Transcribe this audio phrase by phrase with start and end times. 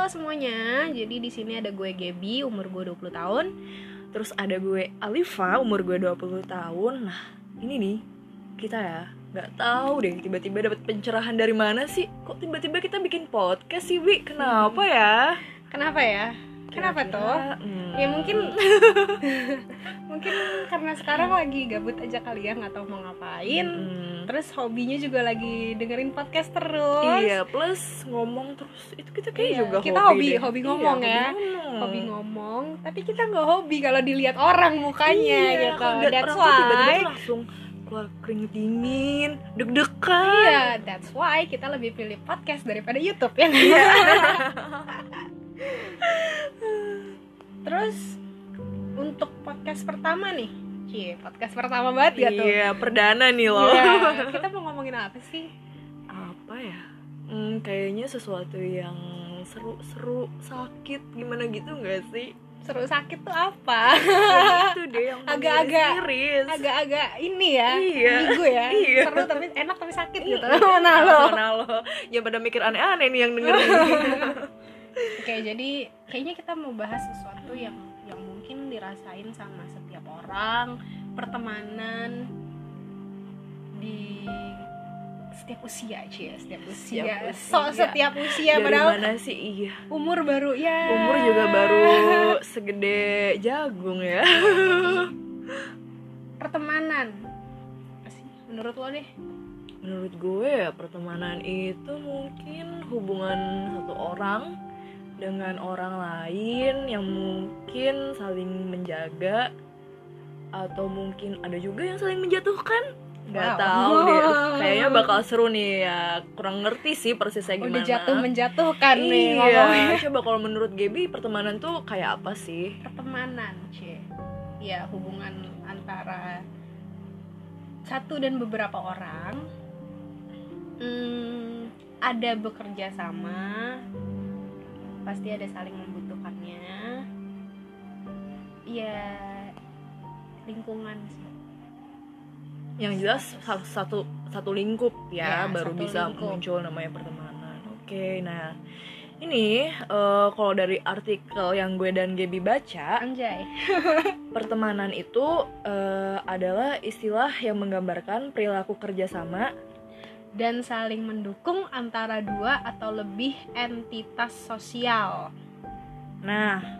[0.00, 0.88] Halo semuanya.
[0.88, 3.52] Jadi di sini ada gue Gaby, umur gue 20 tahun.
[4.16, 7.04] Terus ada gue Alifa, umur gue 20 tahun.
[7.04, 7.20] Nah,
[7.60, 7.96] ini nih
[8.56, 12.08] kita ya nggak tahu deh tiba-tiba dapat pencerahan dari mana sih?
[12.24, 14.24] Kok tiba-tiba kita bikin podcast sih, Wi?
[14.24, 15.36] Kenapa ya?
[15.68, 16.32] Kenapa ya?
[16.72, 17.38] Kenapa Kira-kira, tuh?
[17.60, 18.36] hmm, Ya mungkin
[20.08, 20.32] mungkin
[20.72, 23.68] karena sekarang lagi gabut aja kali ya nggak tahu mau ngapain.
[23.68, 27.18] hmm, Terus hobinya juga lagi dengerin podcast terus.
[27.18, 30.98] Iya, plus ngomong terus itu kita kayak Iya, juga kita hobi, hobi- hobi Iya, ngomong
[31.02, 31.24] ya.
[31.26, 31.74] ngomong.
[31.76, 35.82] Hobi ngomong, tapi kita nggak hobi kalau dilihat orang mukanya Iya, gitu.
[36.06, 36.94] That's tiba-tiba why.
[36.94, 37.40] tuh langsung
[37.82, 40.46] keluar keringet dingin, deg-degan.
[40.46, 43.50] Iya, that's why kita lebih pilih podcast daripada YouTube ya.
[43.50, 43.82] Iya.
[47.60, 47.98] Terus
[48.94, 50.50] untuk podcast pertama nih,
[50.90, 52.42] Cie, podcast pertama banget ya tuh.
[52.42, 53.70] Iya, perdana nih loh.
[53.70, 53.94] Iya,
[54.34, 55.46] kita mau ngomongin apa sih?
[56.10, 56.82] apa ya
[57.30, 58.98] hmm, kayaknya sesuatu yang
[59.46, 63.94] seru-seru sakit gimana gitu nggak sih Seru sakit tuh apa?
[64.74, 66.02] itu deh yang Agak-agak-
[66.50, 68.14] Agak-agak ini ya, Iya.
[68.20, 68.66] minggu ya.
[68.82, 69.02] Iya.
[69.06, 70.42] Seru tapi enak tapi sakit gitu.
[70.44, 70.58] Iya.
[70.60, 71.20] Mana lo?
[71.30, 71.76] mana lo
[72.10, 73.70] ya pada mikir aneh-aneh nih yang dengerin
[74.90, 75.70] Oke, jadi
[76.04, 79.62] kayaknya kita mau bahas sesuatu yang yang mungkin dirasain sama
[80.30, 80.78] orang,
[81.18, 82.30] pertemanan
[83.82, 84.22] di
[85.34, 86.06] setiap usia
[86.38, 87.02] setiap usia.
[87.02, 87.50] Setiap usia.
[87.50, 90.94] So setiap usia dari padahal mana sih iya umur baru ya.
[90.94, 91.86] umur juga baru
[92.46, 93.00] segede
[93.42, 94.22] jagung ya
[96.40, 97.10] pertemanan.
[98.46, 99.06] Menurut lo deh?
[99.80, 103.40] menurut gue ya pertemanan itu mungkin hubungan
[103.80, 104.60] satu orang
[105.16, 109.48] dengan orang lain yang mungkin saling menjaga
[110.50, 112.94] atau mungkin ada juga yang saling menjatuhkan?
[113.30, 113.58] Nggak Wow.
[113.62, 114.20] tahu deh.
[114.58, 115.98] Kayaknya bakal seru nih ya.
[116.34, 117.78] Kurang ngerti sih persisnya gimana.
[117.78, 119.38] Udah jatuh menjatuhkan nih iya.
[119.38, 119.96] ngomongnya.
[120.10, 122.74] coba kalau menurut Gaby pertemanan tuh kayak apa sih?
[122.82, 124.02] Pertemanan cie
[124.60, 126.42] ya hubungan antara
[127.86, 129.34] satu dan beberapa orang.
[130.82, 131.70] Hmm,
[132.02, 133.78] ada bekerja sama.
[135.06, 136.66] Pasti ada saling membutuhkannya.
[138.66, 139.02] Ya
[140.50, 141.28] lingkungan sih.
[142.80, 146.34] Yang jelas sa- satu satu lingkup ya, Ya, baru bisa lingkup.
[146.34, 147.58] muncul namanya pertemanan.
[147.76, 148.54] Oke nah
[149.20, 153.44] ini eh, kalau dari artikel yang gue dan Gaby baca anjay.
[154.36, 155.26] pertemanan itu
[155.62, 159.52] eh, adalah istilah yang menggambarkan perilaku kerjasama
[160.30, 165.34] dan saling mendukung antara dua atau lebih entitas sosial.
[166.22, 166.79] Nah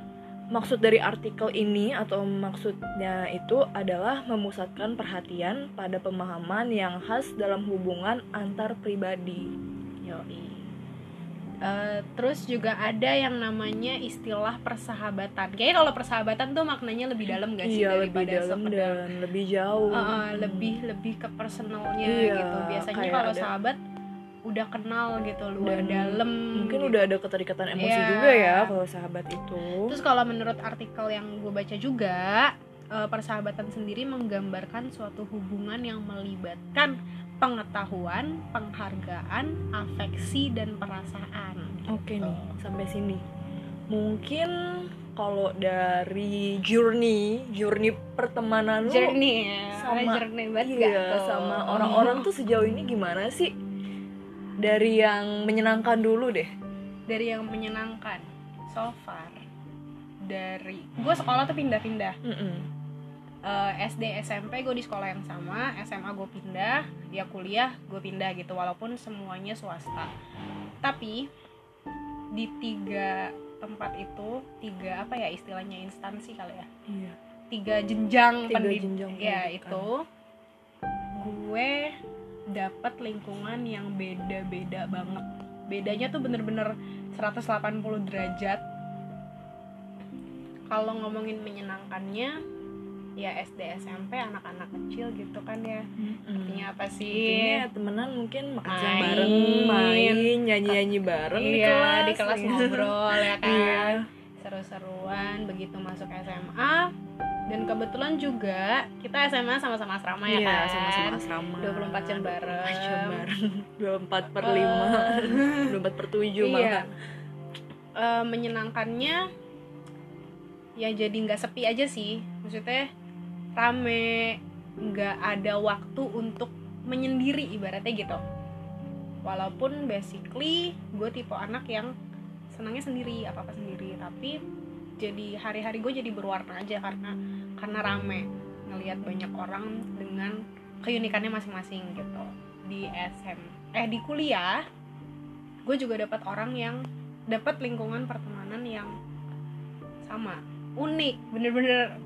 [0.50, 7.64] maksud dari artikel ini atau maksudnya itu adalah memusatkan perhatian pada pemahaman yang khas dalam
[7.64, 9.46] hubungan antar pribadi
[10.02, 10.50] Yoi.
[11.60, 15.52] Eh, terus juga ada yang namanya istilah persahabatan.
[15.52, 19.12] Kayaknya kalau persahabatan tuh maknanya lebih dalam gak sih iya lebih daripada dalam sekedar dan
[19.20, 22.56] lebih jauh Eh, eh, lebih lebih ke personalnya Iya, gitu.
[22.64, 23.76] Biasanya kalau ada- sahabat
[24.42, 26.30] udah kenal gitu luar Dan dalam.
[26.58, 26.88] mungkin gitu.
[26.88, 28.08] udah ada keterikatan emosi Iya.
[28.08, 32.18] juga ya kalau sahabat itu Terus kalau menurut artikel yang gue baca juga
[32.86, 36.98] eh, persahabatan sendiri menggambarkan suatu hubungan yang melibatkan
[37.38, 41.56] pengetahuan, penghargaan, afeksi dan perasaan.
[41.86, 43.16] oke nih sampai sini
[43.86, 44.50] mungkin
[45.12, 51.22] kalau dari journey journey pertemanan lu journey ya sama- journey banget iya gak tuh?
[51.26, 53.50] sama orang-orang tuh sejauh ini gimana sih
[54.60, 56.46] dari yang menyenangkan dulu deh.
[57.08, 58.20] Dari yang menyenangkan.
[58.70, 59.32] So far
[60.30, 62.14] dari gue sekolah tuh pindah-pindah.
[62.22, 62.54] Mm-mm.
[63.40, 68.36] Eh, SD SMP gue di sekolah yang sama SMA gue pindah ya kuliah gue pindah
[68.36, 70.06] gitu walaupun semuanya swasta.
[70.78, 71.26] Tapi
[72.30, 76.66] di tiga tempat itu tiga apa ya istilahnya instansi kali ya?
[76.86, 77.12] Iya.
[77.50, 79.58] Tiga jenjang Tiga jenjang ya pendidikan.
[79.58, 79.86] itu
[81.20, 81.72] gue
[82.50, 85.24] dapat lingkungan yang beda-beda banget.
[85.66, 86.74] Bedanya tuh bener-bener
[87.14, 88.60] 180 derajat.
[90.66, 92.30] Kalau ngomongin menyenangkannya
[93.18, 95.82] ya SD SMP anak-anak kecil gitu kan ya.
[96.24, 97.10] Artinya apa sih?
[97.10, 99.34] Intinya temenan mungkin makan bareng,
[99.66, 102.06] main, nyanyi-nyanyi bareng di iya kelas.
[102.06, 103.50] di kelas ngobrol ya kan.
[103.50, 103.82] Iya.
[104.40, 106.88] seru-seruan begitu masuk SMA
[107.50, 108.62] dan kebetulan juga
[108.98, 111.56] kita SMA sama-sama asrama ya Iya, kan sama-sama asrama.
[111.58, 112.62] 24 jam bareng.
[112.62, 113.52] 24 jam bareng.
[114.06, 114.54] 24 per Eh.
[115.68, 116.84] 5, 24 per 7 iya malah.
[117.92, 119.16] Eh, menyenangkannya
[120.72, 122.88] ya jadi nggak sepi aja sih maksudnya
[123.52, 124.38] rame
[124.72, 126.48] nggak ada waktu untuk
[126.82, 128.16] menyendiri ibaratnya gitu
[129.20, 131.92] walaupun basically gue tipe anak yang
[132.48, 134.40] senangnya sendiri apa apa sendiri tapi
[135.00, 137.16] jadi hari-hari gue jadi berwarna aja karena
[137.56, 138.28] karena rame.
[138.68, 139.64] Ngelihat banyak orang
[139.96, 140.44] dengan
[140.84, 142.24] keunikannya masing-masing gitu.
[142.68, 144.66] Di SM eh di kuliah
[145.62, 146.76] gue juga dapat orang yang
[147.24, 148.88] dapat lingkungan pertemanan yang
[150.04, 150.36] sama.
[150.76, 151.96] Unik bener-bener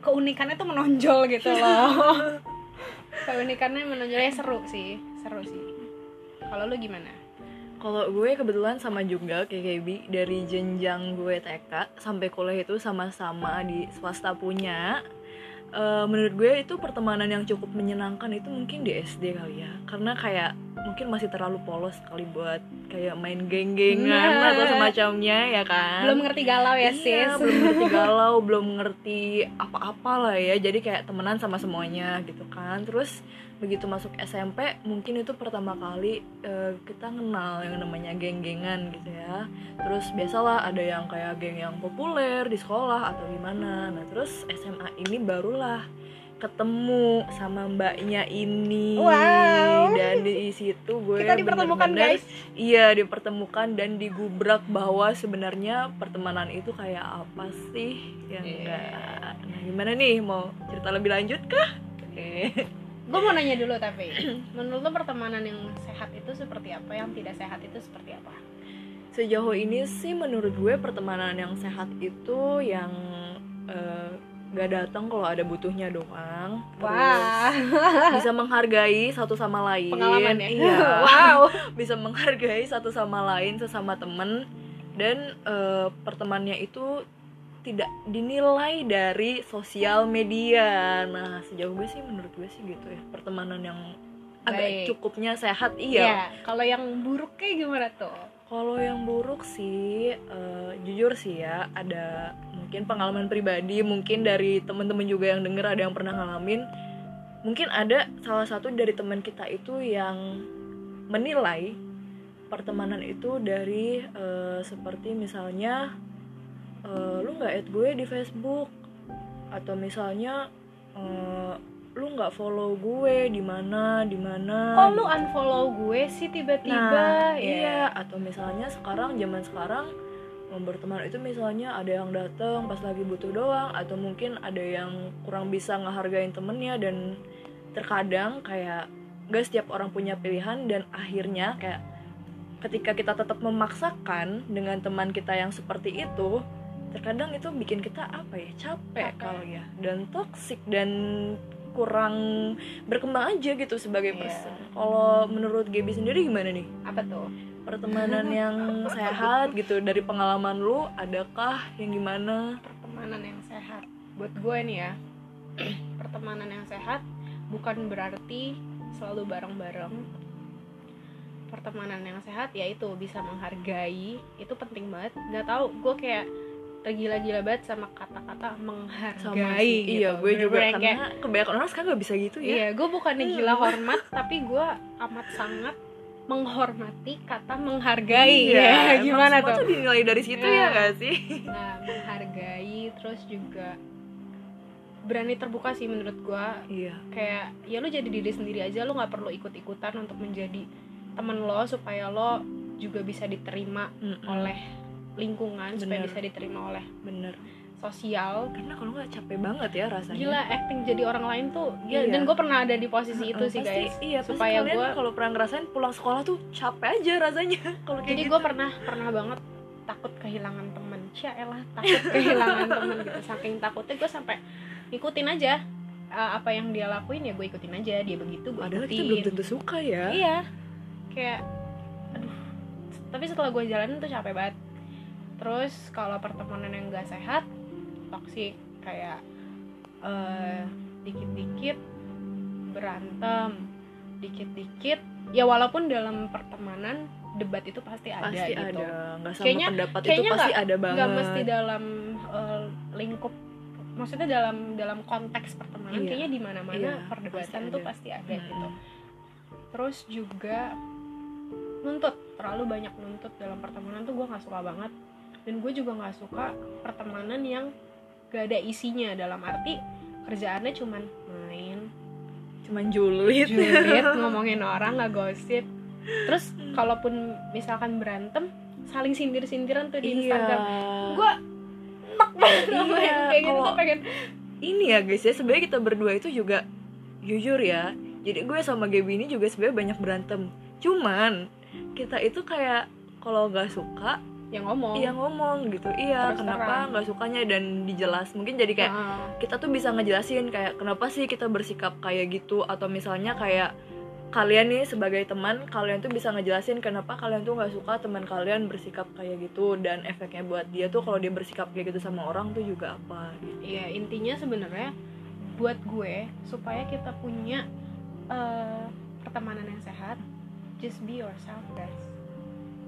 [0.00, 2.40] keunikannya tuh menonjol gitu loh.
[3.28, 5.62] Keunikannya menonjolnya seru sih seru sih.
[6.40, 7.23] Kalau lu gimana
[7.84, 13.84] Kalau gue kebetulan sama juga kayak dari jenjang gue TK sampai kuliah itu sama-sama di
[13.92, 15.04] swasta punya.
[15.74, 20.14] Eh, menurut gue itu pertemanan yang cukup menyenangkan itu mungkin di SD kali ya karena
[20.14, 24.52] kayak mungkin masih terlalu polos kali buat kayak main geng-gengan Nah.
[24.52, 29.20] atau semacamnya ya kan belum ngerti galau ya Iya, sis belum ngerti galau, belum ngerti
[29.56, 30.54] apa-apa lah ya.
[30.56, 32.84] Jadi kayak temenan sama semuanya gitu kan.
[32.84, 33.24] Terus
[33.54, 39.48] begitu masuk SMP, mungkin itu pertama kali eh, kita kenal yang namanya geng-gengan gitu ya.
[39.80, 43.88] Terus biasalah ada yang kayak geng yang populer di sekolah atau gimana.
[43.88, 45.63] Nah, terus SMA ini barulah
[46.36, 49.94] ketemu sama mbaknya ini Wow.
[49.94, 56.50] dan di situ gue kita dipertemukan bener-bener- guys Iya dipertemukan dan digubrak bahwa sebenarnya pertemanan
[56.50, 57.96] itu kayak apa sih
[58.28, 58.56] yang Iya.
[58.60, 59.32] enggak.
[59.40, 61.70] Nah gimana nih mau cerita lebih lanjut kah?
[62.02, 62.30] Oke.
[63.04, 64.08] gue mau nanya dulu tapi
[64.52, 68.32] menurut lo pertemanan yang sehat itu seperti apa yang tidak sehat itu seperti apa
[69.12, 72.90] Sejauh ini sih menurut gue pertemanan yang sehat itu yang
[73.68, 74.12] eh,
[74.54, 76.62] gak datang kalau ada butuhnya doang.
[76.78, 77.50] Wah
[78.12, 79.90] bisa menghargai satu sama lain.
[79.90, 80.78] pengalaman ya Iya.
[81.02, 81.38] wow
[81.78, 84.46] bisa menghargai satu sama lain sesama temen
[84.94, 87.02] dan eh, pertemanannya itu
[87.60, 91.02] tidak dinilai dari sosial media.
[91.04, 93.00] Nah, sejauh gue sih menurut gue sih gitu ya.
[93.08, 93.80] Pertemanan yang
[94.44, 94.86] agak Baik.
[94.86, 96.04] cukupnya sehat Iya.
[96.04, 96.18] iya.
[96.44, 98.12] kalau yang buruk kayak gimana tuh
[98.54, 105.10] Kalau yang buruk sih eh, jujur sih ya ada mungkin pengalaman pribadi, mungkin dari temen-temen
[105.10, 106.62] juga yang denger ada yang pernah ngalamin.
[107.42, 110.38] Mungkin ada salah satu dari teman kita itu yang
[111.10, 111.74] menilai
[112.46, 115.90] pertemanan itu dari eh, seperti misalnya
[116.86, 118.70] eh, lu nggak add gue di Facebook
[119.50, 120.46] atau misalnya
[120.94, 121.58] eh,
[121.94, 124.74] lu nggak follow gue di mana di mana.
[124.76, 127.38] Oh lu unfollow gue sih tiba-tiba Nah, ya?
[127.38, 127.80] iya.
[127.94, 129.86] Atau misalnya sekarang zaman sekarang
[130.54, 135.50] berteman itu misalnya ada yang datang pas lagi butuh doang atau mungkin ada yang kurang
[135.50, 137.18] bisa ngehargain temennya dan
[137.74, 138.86] terkadang kayak
[139.34, 141.82] gak setiap orang punya pilihan dan akhirnya kayak
[142.62, 146.38] ketika kita tetap memaksakan dengan teman kita yang seperti itu
[146.94, 148.50] terkadang itu bikin kita apa ya?
[148.54, 149.14] Capek Capek.
[149.18, 149.64] kali ya.
[149.82, 150.90] Dan toksik dan
[151.74, 152.14] kurang
[152.86, 154.20] berkembang aja gitu sebagai Iya.
[154.22, 154.54] person.
[154.70, 156.66] Kalau menurut Gaby sendiri gimana nih?
[156.84, 157.26] apa tuh
[157.64, 158.56] Pertemanan yang
[158.86, 162.60] sehat gitu dari pengalaman lu adakah yang gimana?
[162.60, 163.82] pertemanan yang sehat
[164.14, 164.92] buat gue nih ya
[166.00, 167.00] pertemanan yang sehat
[167.50, 168.54] bukan berarti
[168.94, 169.90] selalu bareng-bareng
[171.48, 176.26] pertemanan yang sehat yaitu bisa menghargai itu penting banget nggak tahu gue kayak
[176.84, 179.72] tergila-gila banget sama kata-kata menghargai Sama sih.
[179.82, 179.92] gitu.
[179.98, 182.54] Iya, gue juga Bener-bener yang kayak, karena kebanyakan orang sekarang gak bisa gitu ya.
[182.54, 184.66] iya gue bukannya gila hormat tapi gue
[185.00, 185.76] amat sangat
[186.24, 188.60] menghormati kata menghargai Iya,
[188.90, 190.52] ya gimana tuh tuh dinilai dari situ Nah.
[190.52, 191.16] ya gak sih?
[191.42, 193.68] nah menghargai terus juga
[195.02, 196.96] berani terbuka sih menurut gua Iya.
[197.10, 200.64] kayak ya lu jadi diri sendiri aja lu nggak perlu ikut-ikutan untuk menjadi
[201.12, 202.40] temen lo supaya lo
[202.74, 204.24] juga bisa diterima Mm-mm.
[204.26, 204.58] oleh
[205.14, 206.08] lingkungan supaya Bener.
[206.08, 207.34] bisa diterima oleh bener.
[207.76, 210.16] sosial Karena kalau nggak capek banget ya rasanya.
[210.18, 212.00] gila acting jadi orang lain tuh gila.
[212.00, 212.10] Iya.
[212.10, 215.30] dan gue pernah ada di posisi itu sih pasti, guys Iya, Supaya gua- kalau pernah
[215.34, 217.60] ngerasain pulang sekolah tuh capek aja rasanya.
[217.84, 218.30] Kalau jadi gitu.
[218.30, 219.38] gue pernah pernah banget
[219.84, 224.36] takut kehilangan temen Cia elah takut kehilangan temen gitu saking takutnya gue sampai
[224.88, 225.52] ikutin aja
[226.08, 229.04] uh, apa yang dia lakuin ya gue ikutin aja dia begitu gue Padahal ikutin kita
[229.12, 230.08] belum tentu suka ya.
[230.08, 230.36] iya
[231.12, 231.44] kayak
[232.10, 232.32] aduh
[233.10, 234.54] tapi setelah gue jalanin tuh capek banget
[235.36, 237.42] terus kalau pertemanan yang gak sehat
[238.08, 239.18] toksik kayak
[240.00, 240.62] eh,
[241.02, 241.78] dikit-dikit
[242.70, 243.50] berantem
[244.18, 245.00] dikit-dikit
[245.30, 249.18] ya walaupun dalam pertemanan debat itu pasti ada Pasti gitu ada.
[249.18, 250.94] Nggak sama Kayaknya- pendapat itu kayaknya pasti ada banget.
[250.94, 251.82] nggak mesti dalam
[252.28, 252.62] eh,
[252.94, 253.32] lingkup
[253.94, 256.08] maksudnya dalam dalam konteks pertemanan Iya.
[256.08, 257.86] kayaknya di mana-mana Iya, perdebatan pasti tuh ada.
[257.86, 258.42] pasti ada Mm-mm.
[258.44, 258.68] gitu
[259.70, 260.58] terus juga
[261.80, 264.92] nuntut terlalu banyak nuntut dalam pertemanan tuh gue nggak suka banget
[265.44, 267.64] dan gue juga nggak suka pertemanan yang
[268.32, 269.12] gak ada isinya.
[269.12, 269.76] Dalam arti
[270.24, 271.78] kerjaannya cuman main.
[272.64, 273.48] Cuman julid.
[273.48, 275.64] julid ngomongin orang nggak gosip.
[276.04, 278.48] Terus kalaupun misalkan berantem
[278.88, 280.16] saling sindir-sindiran tuh di iya.
[280.16, 280.60] Instagram.
[281.16, 281.30] Gue
[282.14, 282.64] enak banget
[283.04, 283.98] Iya, kayak gitu tuh pengen
[284.64, 285.32] ini ya guys ya.
[285.36, 286.64] Sebenarnya kita berdua itu juga
[287.20, 287.92] jujur ya.
[288.24, 290.40] Jadi gue sama Gaby ini juga sebenarnya banyak berantem.
[290.80, 291.52] Cuman
[291.92, 292.88] kita itu kayak
[293.20, 294.20] kalau nggak suka
[294.54, 298.92] yang ngomong iya ngomong gitu iya Terus kenapa nggak sukanya dan dijelas mungkin jadi kayak
[298.94, 299.18] Heeh.
[299.42, 303.74] kita tuh bisa ngejelasin kayak kenapa sih kita bersikap kayak gitu atau misalnya kayak
[304.34, 308.66] kalian nih sebagai teman kalian tuh bisa ngejelasin kenapa kalian tuh nggak suka teman kalian
[308.66, 312.50] bersikap kayak gitu dan efeknya buat dia tuh kalau dia bersikap kayak gitu sama orang
[312.50, 313.58] tuh juga apa gitu.
[313.62, 314.90] Iya intinya sebenarnya
[315.54, 317.62] buat gue supaya kita punya
[318.26, 318.86] eh,
[319.22, 320.18] pertemanan yang sehat,
[320.82, 322.13] just be yourself guys.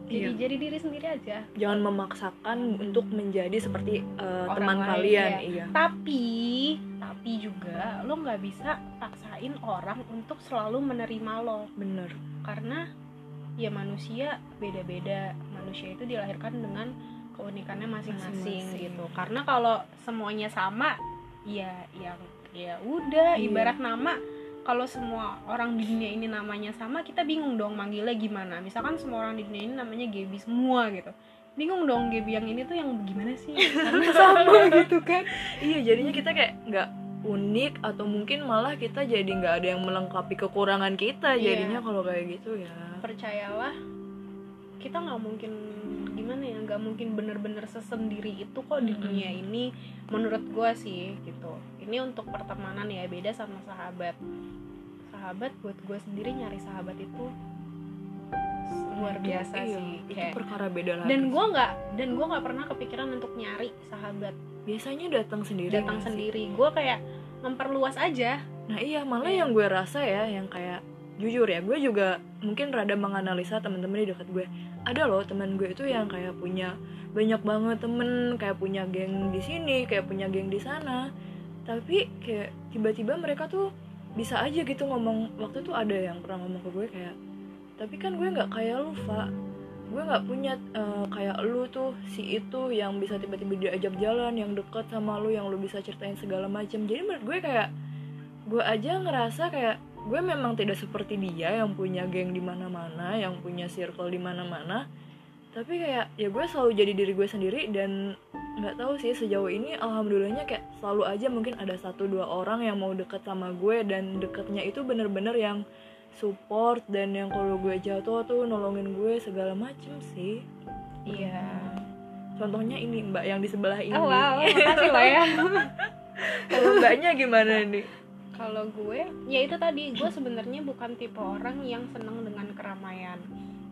[0.06, 0.30] Jadi Iya.
[0.38, 1.38] jadi diri sendiri aja.
[1.52, 5.38] jangan memaksakan untuk menjadi seperti uh, Orang teman lain, kalian iya.
[5.42, 6.22] iya Tapi
[6.96, 12.86] tapi juga lo nggak bisa paksain orang untuk selalu menerima lo bener karena
[13.54, 15.34] ya manusia beda-beda.
[15.52, 16.92] Manusia itu dilahirkan dengan
[17.34, 18.80] keunikannya masing-masing Masing-masing.
[18.94, 19.04] gitu.
[19.10, 20.94] Karena kalau semuanya sama
[21.42, 22.20] ya yang
[22.52, 23.42] ya udah Iya.
[23.42, 24.14] ibarat nama
[24.66, 28.58] kalau semua orang di dunia ini namanya sama kita bingung dong manggilnya gimana.
[28.58, 31.14] Misalkan semua orang di dunia ini namanya Gaby semua gitu.
[31.54, 33.54] Bingung dong Gaby yang ini tuh yang gimana sih?
[33.54, 35.23] Karena sama gitu kan?
[35.62, 36.88] Iya jadinya kita kayak nggak
[37.23, 41.62] unik atau mungkin malah kita jadi nggak ada yang melengkapi kekurangan kita Iya.
[41.62, 42.75] jadinya kalau kayak gitu ya.
[42.99, 43.75] Percayalah
[44.82, 45.52] kita nggak mungkin
[46.26, 49.71] gimana ya nggak mungkin bener-bener sesendiri itu kok di dunia ini
[50.11, 51.54] menurut gue sih gitu.
[51.78, 54.18] Ini untuk pertemanan ya beda sama sahabat.
[55.14, 57.30] Sahabat buat gue sendiri nyari sahabat itu
[58.97, 62.45] luar biasa Iya, sih itu kayak perkara beda lagi dan gue nggak dan gue nggak
[62.49, 64.35] pernah kepikiran untuk nyari sahabat.
[64.66, 66.50] Biasanya datang sendiri datang sendiri.
[66.59, 66.99] Gue kayak
[67.47, 68.42] memperluas aja.
[68.66, 69.47] Nah iya malah Iya.
[69.47, 70.83] yang gue rasa ya yang kayak
[71.16, 74.44] jujur ya gue juga mungkin rada menganalisa teman-teman di dekat gue.
[74.85, 76.76] Ada loh teman gue itu yang kayak punya
[77.16, 81.08] banyak banget temen kayak punya geng di sini kayak punya geng di sana.
[81.64, 83.73] Tapi kayak tiba-tiba mereka tuh
[84.16, 87.14] bisa aja gitu ngomong waktu tuh ada yang pernah ngomong ke gue kayak
[87.76, 89.28] tapi kan gue nggak kayak lu Fa.
[89.87, 94.52] Gue nggak punya eh, kayak lu tuh si itu yang bisa tiba-tiba diajak jalan yang
[94.52, 97.68] deket sama lu yang lu bisa ceritain segala macam jadi menurut gue kayak
[98.46, 103.42] gue aja ngerasa kayak gue memang tidak seperti dia yang punya geng di mana-mana yang
[103.42, 104.86] punya circle di mana-mana.
[105.50, 108.14] Tapi kayak ya gue selalu jadi diri gue sendiri dan
[108.60, 112.76] nggak tahu sih sejauh ini alhamdulillahnya kayak selalu aja mungkin ada satu dua orang yang
[112.76, 115.58] mau deket sama gue dan deketnya itu bener-bener yang
[116.16, 120.44] support dan yang kalau gue jatuh tuh nolongin gue segala macem sih.
[121.08, 121.50] Iya.
[122.36, 123.96] Contohnya ini mbak yang di sebelah ini.
[123.96, 124.38] oh wow.
[124.44, 125.25] Makasih lo ya.
[126.52, 128.05] Kalau mbaknya gimana nih
[128.36, 133.18] kalau gue ya itu tadi gue sebenarnya bukan tipe orang yang seneng dengan keramaian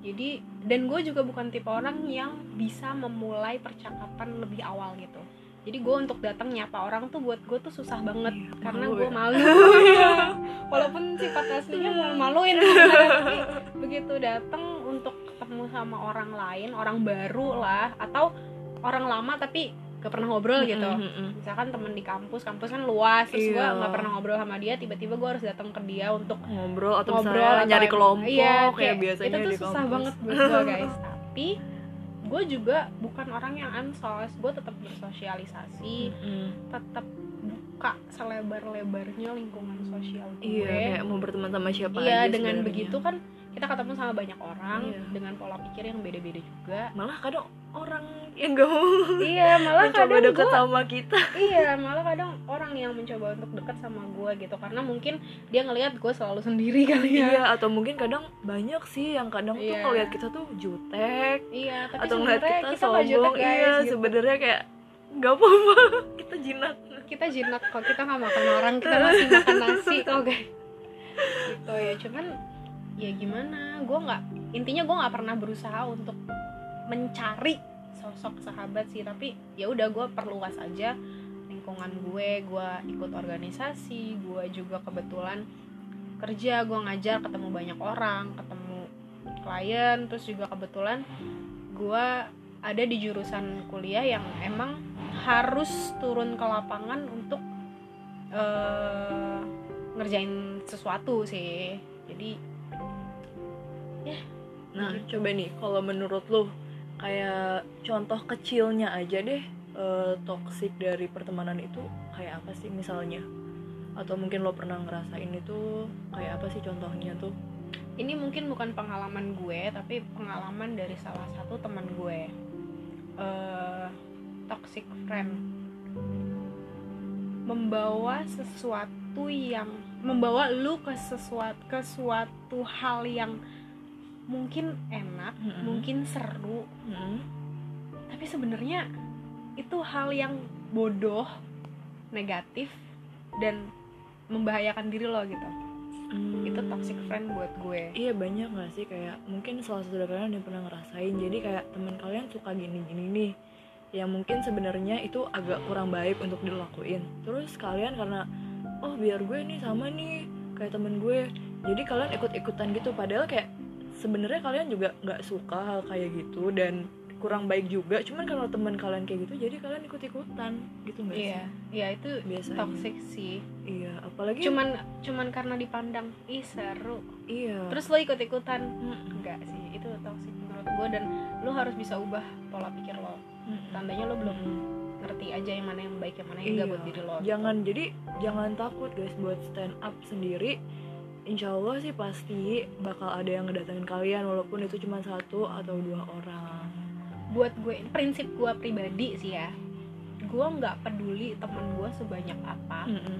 [0.00, 5.20] jadi dan gue juga bukan tipe orang yang bisa memulai percakapan lebih awal gitu
[5.64, 8.94] jadi gue untuk datang nyapa orang tuh buat gue tuh susah banget Iya, karena malu
[8.94, 9.12] gue ya.
[9.12, 9.36] malu
[9.88, 10.12] Iya.
[10.68, 13.36] walaupun sifat aslinya malu-maluin tapi
[13.78, 18.32] begitu datang untuk ketemu sama orang lain orang baru lah atau
[18.80, 19.72] orang lama tapi
[20.04, 21.28] gak pernah ngobrol gitu Mm, mm, mm.
[21.34, 23.72] misalkan temen di kampus kampus kan luas terus gue Iya.
[23.74, 27.32] nggak pernah ngobrol sama dia tiba-tiba gue harus datang ke dia untuk ngobrol atau ngobrol
[27.34, 29.90] misalnya atau nyari kelompok iya, kayak, biasanya itu tuh di susah kampus.
[29.90, 31.48] banget buat gue guys tapi
[32.24, 36.48] gue juga bukan orang yang ansos gue tetap bersosialisasi Mm.
[36.68, 37.06] tetap
[37.44, 42.66] buka selebar-lebarnya lingkungan sosial gue iya kayak mau berteman sama siapa Iya, aja dengan sebenarnya.
[42.66, 43.14] begitu kan
[43.52, 45.00] kita ketemu sama banyak orang Iya.
[45.10, 48.04] dengan pola pikir yang beda-beda juga malah kadang orang
[48.34, 48.82] yang gak mau
[49.22, 51.18] iya malah mencoba kadang deket gue sama kita.
[51.38, 54.54] Iya malah kadang orang yang mencoba untuk dekat sama gue gitu.
[54.58, 55.14] Karena mungkin
[55.54, 57.26] dia ngelihat gue selalu sendiri kali ya.
[57.30, 59.82] Iya atau mungkin kadang banyak sih yang kadang tuh Iya.
[59.86, 61.46] ngeliat kita tuh jutek.
[61.54, 63.34] Iya tapi atau ngeliat sebenarnya kita, kita nggak jutek sombong.
[63.38, 63.90] Guys iya gitu.
[63.94, 64.62] sebenarnya kayak
[65.14, 65.74] gak apa-apa.
[66.24, 66.74] Kita jinak.
[67.04, 70.48] Kita jinak kok kita nggak makan orang kita masih makan nasi kok guys
[71.14, 72.24] gitu ya cuman
[72.98, 76.16] ya gimana gue nggak intinya gue nggak pernah berusaha untuk
[76.90, 77.56] mencari
[77.98, 80.92] sosok sahabat sih tapi ya udah gue perluas aja
[81.48, 85.46] lingkungan gue gue ikut organisasi gue juga kebetulan
[86.20, 88.80] kerja gue ngajar ketemu banyak orang ketemu
[89.44, 91.00] klien terus juga kebetulan
[91.74, 92.06] gue
[92.64, 94.80] ada di jurusan kuliah yang emang
[95.24, 97.40] harus turun ke lapangan untuk
[98.32, 99.40] eh,
[99.94, 101.76] ngerjain sesuatu sih.
[102.08, 102.56] Jadi
[104.74, 106.50] nah coba nih kalau menurut lu
[106.98, 109.42] kayak contoh kecilnya aja deh
[109.74, 111.82] eh, toxic dari pertemanan itu
[112.14, 113.20] kayak apa sih misalnya?
[113.94, 117.34] Atau mungkin lo pernah ngerasain itu kayak apa sih contohnya tuh?
[117.94, 122.30] Ini mungkin bukan pengalaman gue tapi pengalaman dari salah satu teman gue.
[123.18, 123.86] Eh,
[124.50, 125.30] toxic friend.
[127.44, 129.68] Membawa sesuatu yang
[130.04, 133.40] membawa lu ke sesuatu ke suatu hal yang
[134.24, 135.62] mungkin enak Mm-mm.
[135.62, 136.64] mungkin seru.
[136.88, 137.20] Mm-mm.
[138.08, 138.86] tapi sebenarnya
[139.54, 140.38] itu hal yang
[140.70, 141.26] bodoh
[142.10, 142.70] negatif
[143.42, 143.66] dan
[144.26, 145.48] membahayakan diri lo gitu.
[146.46, 147.06] Itu toxic Hmm.
[147.10, 147.90] friend buat gue.
[147.92, 148.86] Iya banyak gak sih?
[148.86, 151.14] Kayak mungkin salah satu dari kalian yang pernah ngerasain.
[151.18, 153.32] Jadi kayak teman kalian suka gini-gini nih.
[153.90, 157.02] Yang mungkin sebenarnya itu agak kurang baik untuk dilakuin.
[157.26, 158.30] Terus kalian karena
[158.78, 161.26] oh biar gue nih sama nih kayak temen gue.
[161.66, 162.94] Jadi kalian ikut-ikutan gitu.
[162.94, 163.50] Padahal kayak
[163.94, 166.84] sebenarnya kalian juga nggak suka hal kayak gitu dan
[167.16, 168.04] kurang baik juga.
[168.04, 170.52] Cuman kalau teman kalian kayak gitu jadi kalian ikut-ikutan
[170.84, 172.58] gitu nggak iya iya itu sih biasanya.
[172.60, 173.36] toxic sih.
[173.64, 174.68] Iya apalagi cuman
[175.00, 177.00] cuman karena dipandang ih seru.
[177.24, 177.72] Iya.
[177.72, 179.14] Terus lo ikut ikutan Mm-mm.
[179.14, 181.04] enggak sih itu toxic menurut gue dan
[181.40, 183.16] lo harus bisa ubah pola pikir lo.
[183.44, 183.72] Mm-mm.
[183.72, 184.38] tandanya lo belum
[185.00, 186.72] ngerti aja yang mana yang baik yang mana yang enggak Iya.
[186.72, 187.84] buat diri lo jangan jadi
[188.16, 190.52] jangan takut guys buat stand up sendiri
[191.24, 192.40] Insya Allah sih pasti
[192.78, 196.68] bakal ada yang ngedatengin kalian walaupun itu cuma satu atau dua orang
[197.32, 199.48] buat gue prinsip gue pribadi sih ya
[200.20, 203.18] gue nggak peduli temen gue sebanyak apa Mm-mm.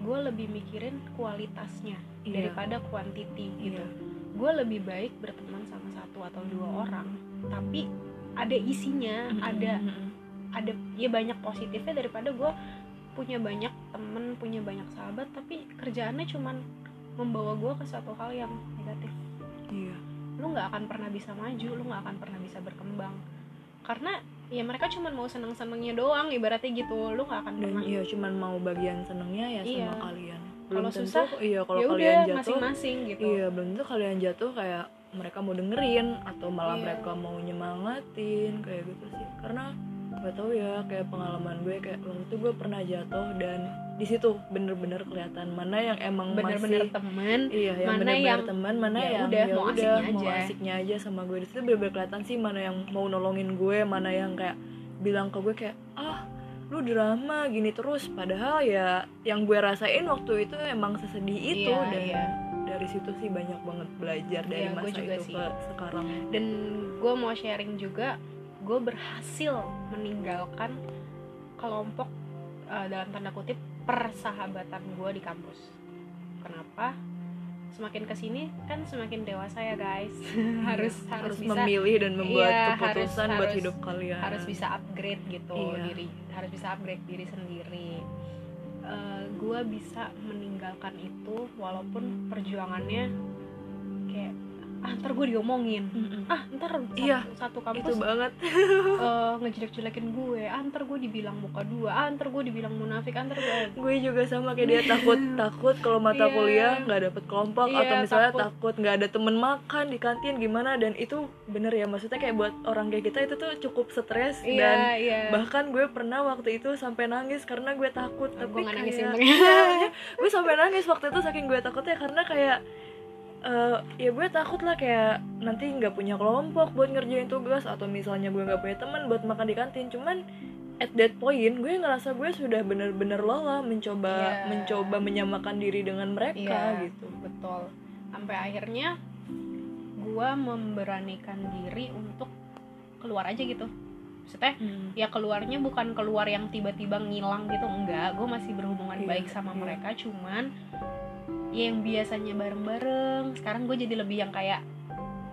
[0.00, 2.50] gue lebih mikirin kualitasnya Iya.
[2.50, 3.86] daripada quantity gitu Iya.
[4.34, 7.06] gue lebih baik berteman sama satu atau dua orang
[7.46, 7.86] tapi
[8.34, 9.44] ada isinya Mm-mm.
[9.44, 10.06] ada Mm-mm.
[10.50, 12.50] ada ya banyak positifnya daripada gue
[13.14, 16.56] punya banyak temen punya banyak sahabat tapi kerjaannya cuman
[17.16, 19.10] membawa gue ke satu hal yang negatif.
[19.68, 19.96] Iya.
[20.36, 23.14] Lu nggak akan pernah bisa maju lu nggak akan pernah bisa berkembang.
[23.82, 24.12] Karena
[24.46, 27.10] ya mereka cuman mau seneng senengnya doang ibaratnya gitu.
[27.10, 27.82] Lu nggak akan dan pernah.
[27.82, 29.88] iya cuman mau bagian senengnya ya Iya.
[29.88, 30.40] sama kalian.
[30.66, 33.22] Kalau susah, iya kalau ya kalian udah jatuh masing-masing gitu.
[33.22, 36.82] iya belum tentu kalian jatuh kayak mereka mau dengerin atau malah Iya.
[36.84, 39.26] mereka mau nyemangatin kayak gitu sih.
[39.40, 39.64] Karena
[40.16, 43.58] gak tahu ya kayak pengalaman gue kayak waktu itu gue pernah jatuh dan
[43.96, 48.42] di situ bener-bener kelihatan mana yang emang bener-bener masih temen iya yang mana bener-bener yang
[48.44, 50.36] teman mana ya yang udah, ya mau udah, asiknya mau aja.
[50.42, 54.10] asiknya aja sama gue di situ bener-bener kelihatan sih mana yang mau nolongin gue mana
[54.10, 54.56] yang kayak
[54.98, 56.24] bilang ke gue kayak ah
[56.66, 61.86] lu drama gini terus padahal ya yang gue rasain waktu itu emang sesedih itu Iya,
[61.86, 62.22] dan iya.
[62.66, 65.34] dari situ sih banyak banget belajar dari Iya, gue masa itu sih.
[65.38, 66.44] ke sekarang dan
[66.98, 68.18] gue mau sharing juga
[68.66, 70.74] gue berhasil meninggalkan
[71.56, 72.10] kelompok
[72.66, 73.54] uh, dalam tanda kutip
[73.86, 75.70] persahabatan gue di kampus.
[76.42, 76.98] Kenapa?
[77.70, 80.10] Semakin ke sini kan semakin dewasa ya guys.
[80.68, 84.18] Harus harus, bisa memilih dan membuat Iya, keputusan harus- buat harus- hidup kalian.
[84.18, 85.82] harus bisa upgrade gitu Iya.
[85.86, 87.90] diri harus bisa upgrade diri sendiri.
[89.36, 93.12] Gue bisa meninggalkan itu walaupun perjuangannya
[94.86, 95.84] ah ntar gue diomongin.
[95.90, 96.22] Mm-mm.
[96.30, 98.32] ah ntar satu, Iya, satu itu kampus banget.
[98.96, 100.42] Eh, ngejelek-jelekin gue.
[100.46, 101.90] Ah ntar gue dibilang muka dua.
[101.90, 103.18] Ah ntar gue dibilang munafik.
[103.18, 106.34] Ah ntar gue gue juga sama kayak dia takut takut kalau mata Iya.
[106.34, 108.74] kuliah nggak dapet kelompok Iya, atau misalnya takut.
[108.78, 110.78] nggak ada temen makan di kantin gimana?
[110.78, 114.98] Dan itu bener ya maksudnya kayak buat orang kayak kita itu tuh cukup stres dan
[114.98, 114.98] iya.
[114.98, 118.30] iya bahkan gue pernah waktu itu sampai nangis karena gue takut.
[118.38, 119.18] Ah, tapi gue nangis kayak.
[119.18, 122.58] Iya, gue sampai nangis waktu itu saking gue takutnya karena kayak
[123.46, 128.28] eh, ya gue takut lah kayak nanti nggak punya kelompok buat ngerjain tugas atau misalnya
[128.28, 130.26] gue nggak punya teman buat makan di kantin cuman
[130.76, 134.32] at that point gue ngerasa gue sudah bener-bener lelah mencoba Iya.
[134.46, 137.70] mencoba menyamakan diri dengan mereka Iya, gitu betul
[138.08, 138.98] sampai akhirnya
[139.96, 142.28] gue memberanikan diri untuk
[142.98, 143.66] keluar aja gitu
[144.22, 144.90] maksudnya Hmm.
[144.92, 149.54] ya keluarnya bukan keluar yang tiba-tiba ngilang gitu enggak gue masih berhubungan Iya, baik sama
[149.54, 149.58] iya.
[149.58, 150.44] mereka cuman
[151.56, 153.24] ya yang biasanya bareng-bareng.
[153.40, 154.60] Sekarang gue jadi lebih yang kayak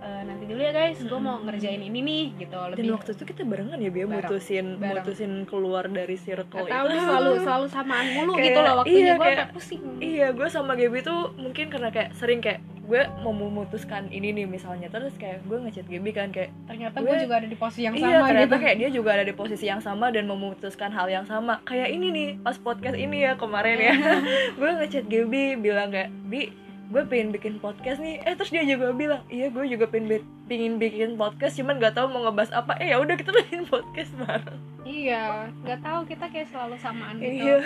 [0.04, 0.98] "Eh, nanti dulu ya guys.
[1.00, 2.52] Gue mau ngerjain ini nih gitu.
[2.54, 4.94] Dan lebih waktu itu kita barengan ya Bia Bareng, mutusin bareng.
[5.00, 8.92] mutusin keluar dari circle Gak tau itu selalu selalu samaan mulu Kayak- gitu loh waktunya.
[8.94, 9.82] iya, gue kayak- kayak pusing.
[9.98, 14.44] Iya, gue sama Gaby tuh mungkin karena kayak sering kayak gue mau memutuskan ini nih
[14.44, 14.86] misalnya.
[14.86, 17.94] Terus kayak gue ngechat Gaby kan kayak ternyata gue- gue juga ada di posisi yang
[17.94, 18.62] iya sama ternyata gitu.
[18.62, 21.64] kayak dia juga ada di posisi yang sama dan memutuskan hal yang sama.
[21.64, 23.94] Kayak ini nih pas podcast ini ya kemarin ya.
[24.60, 26.52] Gue ngechat Gaby bilang kayak Bi
[26.94, 28.22] gue pengen bikin podcast nih.
[28.22, 32.06] Eh terus dia juga bilang iya gue juga pengen pengen bikin podcast cuman gak tahu
[32.06, 32.78] mau ngebahas apa.
[32.78, 34.60] Eh ya udah kita bikin podcast bareng.
[34.86, 37.34] Iya nggak tahu kita kayak selalu samaan gitu.
[37.42, 37.56] Iya.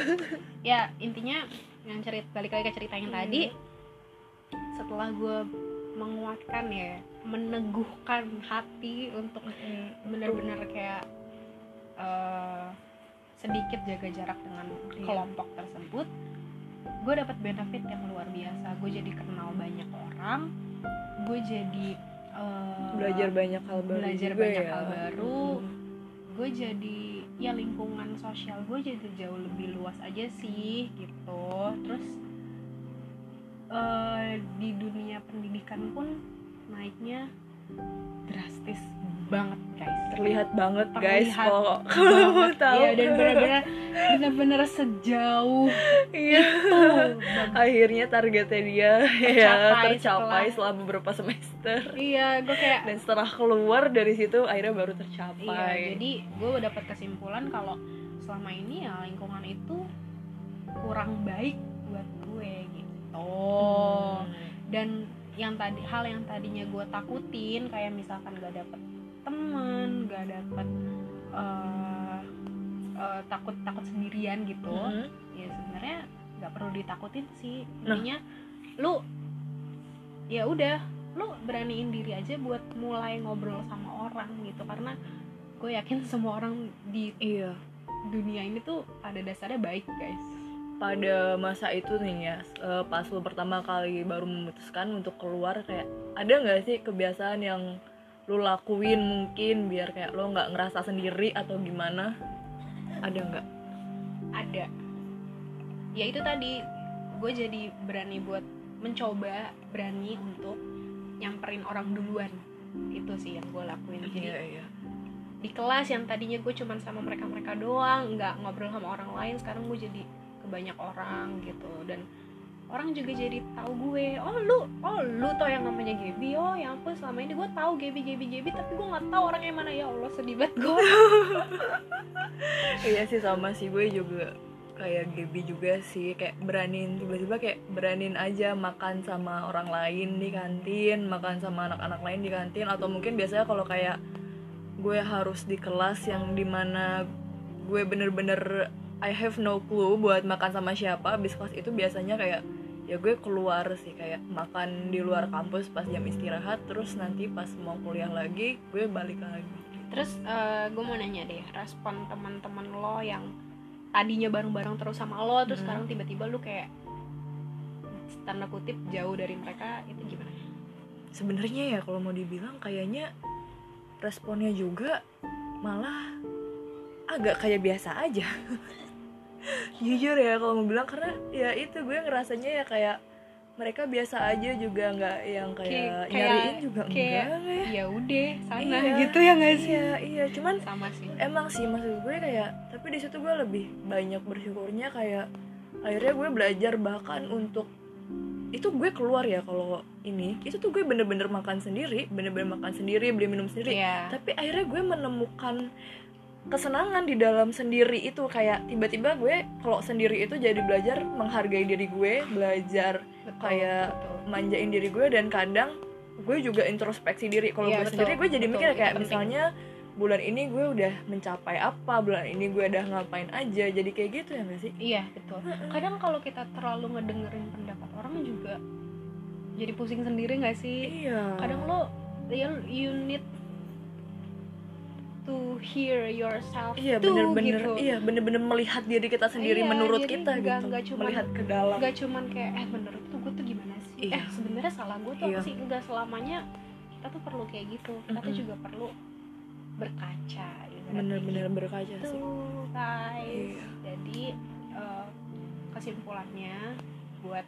[0.65, 1.45] Ya intinya
[1.85, 3.21] yang cerit balik lagi ke cerita yang Hmm.
[3.21, 3.43] tadi
[4.75, 5.39] setelah gue
[5.99, 9.45] menguatkan ya meneguhkan hati untuk
[10.05, 11.05] benar-benar kayak
[11.99, 12.67] eh,
[13.37, 15.05] sedikit jaga jarak dengan Iya.
[15.05, 16.07] kelompok tersebut
[17.09, 20.53] gue dapat benefit yang luar biasa gue jadi kenal banyak orang
[21.25, 21.89] gue jadi
[22.37, 24.73] eh, belajar banyak hal baru belajar juga banyak ya.
[24.77, 25.41] hal baru.
[25.57, 25.69] Mm.
[26.37, 27.01] gue jadi
[27.41, 31.49] ya lingkungan sosial gue jadi jauh lebih luas aja sih gitu
[31.89, 32.07] terus
[33.73, 36.13] eh, di dunia pendidikan pun
[36.69, 37.33] naiknya
[38.25, 38.81] drastis
[39.29, 42.57] banget guys terlihat banget guys Terlihat kalau kalau banget.
[42.59, 45.69] tahu Iya, dan benar-benar benar-benar sejauh
[46.11, 46.41] Iya.
[46.41, 46.79] itu
[47.53, 49.99] akhirnya targetnya dia ya Tercapai tercapai
[50.43, 55.01] setelah- selama beberapa semester iya gue kayak dan setelah keluar dari situ akhirnya baru Iya,
[55.03, 57.77] tercapai jadi gue dapat kesimpulan kalau
[58.19, 59.77] selama ini ya lingkungan itu
[60.79, 63.17] kurang baik buat gue gitu.
[63.17, 64.29] Hmm.
[64.69, 64.89] Dan
[65.39, 68.81] yang tadi hal yang tadinya gue takutin kayak misalkan gak dapet
[69.23, 70.69] temen, gak dapet
[71.31, 72.21] eh,
[72.99, 74.75] eh, takut takut sendirian gitu.
[74.75, 75.07] Mhm.
[75.39, 75.99] Ya sebenarnya
[76.39, 77.63] nggak perlu ditakutin sih.
[77.87, 77.95] Nah.
[77.95, 78.17] Intinya
[78.83, 79.03] lu
[80.27, 80.83] ya udah
[81.19, 84.95] lu beraniin diri aja buat mulai ngobrol sama orang gitu karena
[85.59, 87.55] gue yakin semua orang di iya
[88.15, 90.38] dunia ini tuh pada dasarnya baik guys
[90.79, 95.91] pada masa itu nih ya eh, pas lo pertama kali baru memutuskan untuk keluar kayak
[96.15, 97.63] ada nggak sih kebiasaan yang
[98.29, 102.13] lo lakuin mungkin biar kayak lo nggak ngerasa sendiri atau gimana?
[103.01, 103.47] Ada nggak?
[104.37, 104.65] Ada.
[105.97, 106.61] Ya itu tadi
[107.19, 108.45] gue jadi berani buat
[108.85, 110.61] mencoba berani untuk
[111.17, 112.29] nyamperin orang duluan.
[112.93, 114.05] Itu sih yang gue lakuin.
[114.13, 114.65] Jadi iya iya.
[115.39, 119.35] di kelas yang tadinya gue cuman sama mereka mereka doang nggak ngobrol sama orang lain
[119.39, 120.03] sekarang gue jadi
[120.49, 121.71] banyak orang gitu.
[121.85, 122.03] Dan
[122.69, 126.37] orang juga jadi tahu gue oh lu oh lu tau yang namanya Gaby?
[126.37, 129.43] Oh ya ampun selama ini gue tahu Gaby Gaby Gaby tapi gue nggak tahu orang
[129.45, 129.71] yang mana.
[129.73, 130.85] Ya Allah sedih banget gue.
[132.87, 134.31] Iya sih sama sih gue juga
[134.79, 140.31] kayak Gaby juga sih kayak beraniin tiba-tiba kayak beraniin aja makan sama orang lain di
[140.31, 143.99] kantin makan sama anak-anak lain di kantin atau mungkin biasanya kalau kayak
[144.79, 147.03] gue harus di kelas yang di mana
[147.67, 152.43] gue bener-bener I have no clue buat makan sama siapa abis kelas itu biasanya kayak
[152.89, 157.47] ya gue keluar sih kayak makan di luar kampus pas jam istirahat terus nanti pas
[157.61, 159.47] mau kuliah lagi gue balik lagi.
[159.93, 163.29] Terus eh, gue mau nanya deh respon teman-teman lo yang
[163.93, 165.69] tadinya bareng-bareng terus sama lo terus Hmm.
[165.69, 166.69] sekarang tiba-tiba lu kayak
[168.25, 170.33] tanda kutip jauh dari mereka itu gimana?
[171.13, 173.13] Sebenarnya ya kalau mau dibilang kayaknya
[174.03, 175.01] responnya juga
[175.65, 176.13] malah
[177.09, 178.29] agak kayak biasa aja
[179.79, 182.97] jujur ya kalau mau bilang karena ya itu gue ngerasanya ya kayak
[183.55, 185.75] mereka biasa aja juga nggak yang kayak,
[186.07, 187.67] Kayak- nyariin juga kayak- enggak ya.
[187.69, 189.69] ya udah sana Iya, gitu ya nggak sih?
[189.69, 190.25] iya iya.
[190.31, 191.09] Cuman sama sih.
[191.19, 195.27] emang sih maksud gue kayak tapi di situ gue lebih banyak bersyukurnya kayak
[195.81, 197.67] akhirnya gue belajar bahkan untuk
[198.49, 203.11] itu gue keluar ya kalau ini itu tuh gue bener-bener makan sendiri bener-bener makan sendiri
[203.11, 203.77] beli minum sendiri.
[203.77, 204.09] Iya.
[204.09, 205.57] tapi akhirnya gue menemukan
[206.49, 208.25] kesenangan di dalam sendiri itu.
[208.27, 214.17] Kayak tiba-tiba gue kalau sendiri itu jadi belajar menghargai diri gue belajar Betul, kayak betul.
[214.27, 215.71] manjain diri gue dan kadang
[216.19, 217.53] gue juga introspeksi diri.
[217.53, 219.03] Kalau Iya, gue betul, sendiri gue jadi betul, mikir kayak penting.
[219.07, 219.45] misalnya
[219.99, 224.31] bulan ini gue udah mencapai apa bulan ini gue udah ngapain aja jadi kayak gitu
[224.35, 224.73] ya gak sih?
[224.79, 225.39] Iya betul.
[225.69, 228.55] Kadang kalau kita terlalu ngedengerin pendapat orang juga
[229.59, 231.03] jadi pusing sendiri nggak sih?
[231.03, 231.35] Iya.
[231.43, 231.91] Kadang lo
[232.31, 233.25] you, you need
[235.29, 237.73] to hear yourself iya too, bener-bener gitu.
[237.77, 241.27] iya bener-bener melihat diri kita sendiri Iya, menurut jadi kita nggak- gitu nggak cuman- melihat
[241.29, 244.17] ke dalam nggak cuman kayak eh menurut tuh gue tuh gimana sih Iya.
[244.17, 245.41] eh sebenarnya salah gue tuh apa Iya.
[245.43, 246.39] sih enggak selamanya
[246.91, 248.41] kita tuh perlu kayak gitu kita tuh Mm-mm.
[248.41, 248.89] juga perlu
[249.77, 250.51] berkaca
[250.89, 252.21] bener-bener berkaca gitu sih
[252.71, 253.67] guys Iya.
[253.85, 254.21] jadi
[254.73, 255.07] eh,
[255.71, 256.57] kesimpulannya
[257.21, 257.45] buat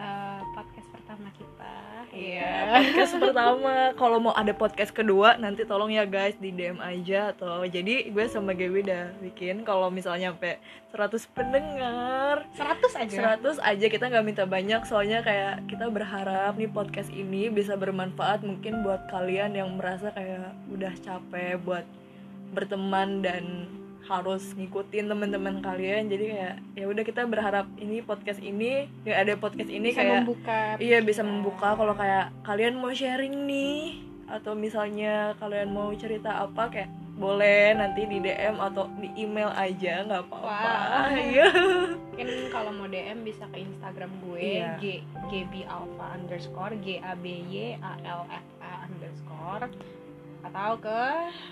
[0.00, 1.74] eh, podcast pertama kita.
[2.10, 3.74] Iya, podcast pertama.
[4.00, 8.24] Kalau mau ada podcast kedua, nanti tolong ya guys di DM aja atau jadi gue
[8.26, 10.58] sama Gaby udah bikin kalau misalnya sampai
[10.90, 12.48] 100 pendengar.
[12.56, 13.16] 100 aja.
[13.38, 14.82] 100 aja kita nggak minta banyak.
[14.88, 20.50] Soalnya kayak kita berharap nih podcast ini bisa bermanfaat mungkin buat kalian yang merasa kayak
[20.72, 21.86] udah capek buat
[22.50, 23.70] berteman dan
[24.10, 29.38] harus ngikutin teman-teman kalian jadi kayak ya udah kita berharap ini podcast ini ya ada
[29.38, 34.54] podcast ini bisa kayak membuka iya bisa membuka kalau kayak kalian mau sharing nih atau
[34.54, 40.24] misalnya kalian mau cerita apa kayak boleh nanti di DM atau di email aja nggak
[40.24, 41.12] apa-apa Wah.
[41.30, 44.80] iya mungkin kalau mau DM bisa ke Instagram gue Iya.
[44.80, 44.84] g
[45.28, 49.68] gb alpha underscore g a b y a l f a underscore
[50.40, 51.00] atau ke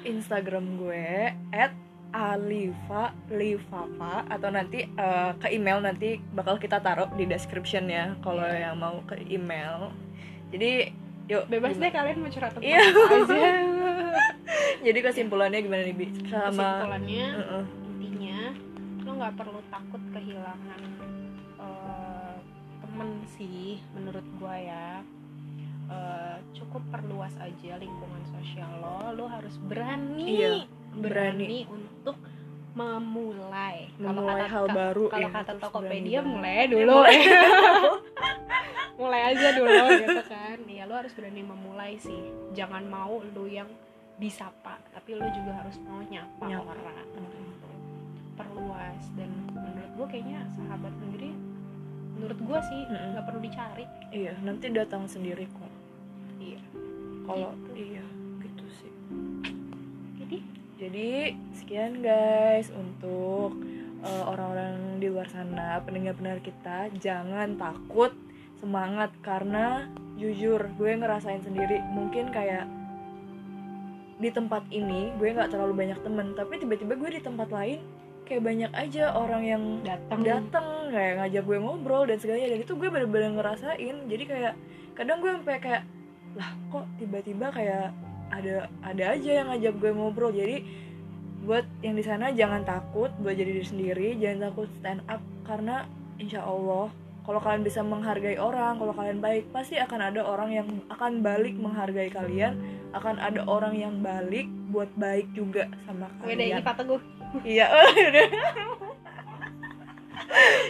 [0.02, 1.76] Instagram gue at
[2.10, 8.40] alifa lifafa atau nanti eh, ke email nanti bakal kita taruh di description ya kalau
[8.40, 8.70] Iya.
[8.70, 9.92] yang mau ke email
[10.48, 10.88] jadi
[11.26, 11.84] yuk bebas gimana?
[11.84, 12.80] deh kalian mau curhat tentang Iya.
[12.80, 13.50] apa aja
[14.86, 17.64] jadi kesimpulannya gimana nih bi sama kesimpulannya Heeh.
[17.92, 18.40] intinya
[18.98, 20.80] lo nggak perlu takut kehilangan
[21.58, 22.34] eh,
[22.80, 24.88] temen sih menurut gua ya
[25.88, 31.87] Eh, cukup perluas aja lingkungan sosial lo lo harus berani Iya, berani untuk
[32.72, 33.90] memulai.
[33.92, 36.90] Kalau Memulai kata hal ka- baru, kalau iya, kata Tokopedia mulai dulu.
[36.94, 37.16] Mulai.
[39.00, 40.58] mulai aja dulu gitu kan.
[40.66, 42.18] Ya lo harus berani memulai sih.
[42.52, 43.66] Jangan mau lo yang
[44.18, 46.66] disapa tapi lo juga harus mau nyapa, Nyapa.
[46.68, 47.06] orang.
[47.08, 47.70] Gitu.
[48.34, 49.02] perluas.
[49.14, 51.30] Dan menurut gue kayaknya sahabat sendiri
[52.14, 53.86] menurut gue sih nggak perlu dicari.
[54.10, 55.72] Iya nanti datang sendiri kok.
[56.38, 56.62] Iya.
[57.24, 57.94] Kalau Gitu.
[57.94, 58.04] iya
[60.78, 63.58] jadi sekian guys untuk
[64.06, 66.86] uh, orang-orang di luar sana pendengar-pendengar kita.
[67.02, 68.14] Jangan takut
[68.62, 71.82] semangat karena jujur gue ngerasain sendiri.
[71.90, 72.70] Mungkin kayak
[74.18, 76.38] di tempat ini gue nggak terlalu banyak temen.
[76.38, 77.82] Tapi tiba-tiba gue di tempat lain
[78.22, 82.72] kayak banyak aja orang yang datang datang kayak ngajak gue ngobrol dan segalanya dan itu
[82.78, 83.96] gue bener-bener ngerasain.
[84.06, 84.54] Jadi kayak
[84.94, 85.82] kadang gue sampai kayak
[86.38, 87.90] lah kok tiba-tiba kayak
[88.38, 90.30] ada ada aja yang ngajak gue ngobrol.
[90.30, 90.62] Jadi
[91.42, 95.86] buat yang di sana jangan takut buat jadi diri sendiri jangan takut stand up karena
[96.20, 96.92] insya Allah
[97.24, 101.56] kalau kalian bisa menghargai orang kalau kalian baik pasti akan ada orang yang akan balik
[101.56, 102.58] menghargai kalian
[102.92, 106.60] akan ada orang yang balik buat baik juga sama kalian.
[106.64, 107.00] Pak Teguh
[107.44, 107.68] Iya,
[108.08, 108.28] udah.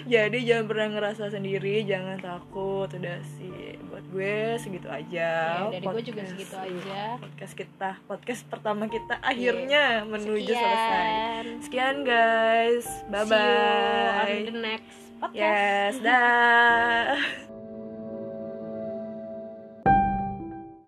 [0.06, 2.88] Jadi jangan pernah ngerasa sendiri, jangan takut.
[2.88, 5.30] Udah sih, buat gue segitu aja.
[5.64, 10.62] ya, dari gue juga Podcast- segitu aja Podcast kita, podcast pertama kita akhirnya menuju Sekian.
[10.62, 11.08] selesai.
[11.60, 14.44] Sekian guys, bye See you on bye.
[14.44, 17.48] the next podcast Yes, dah.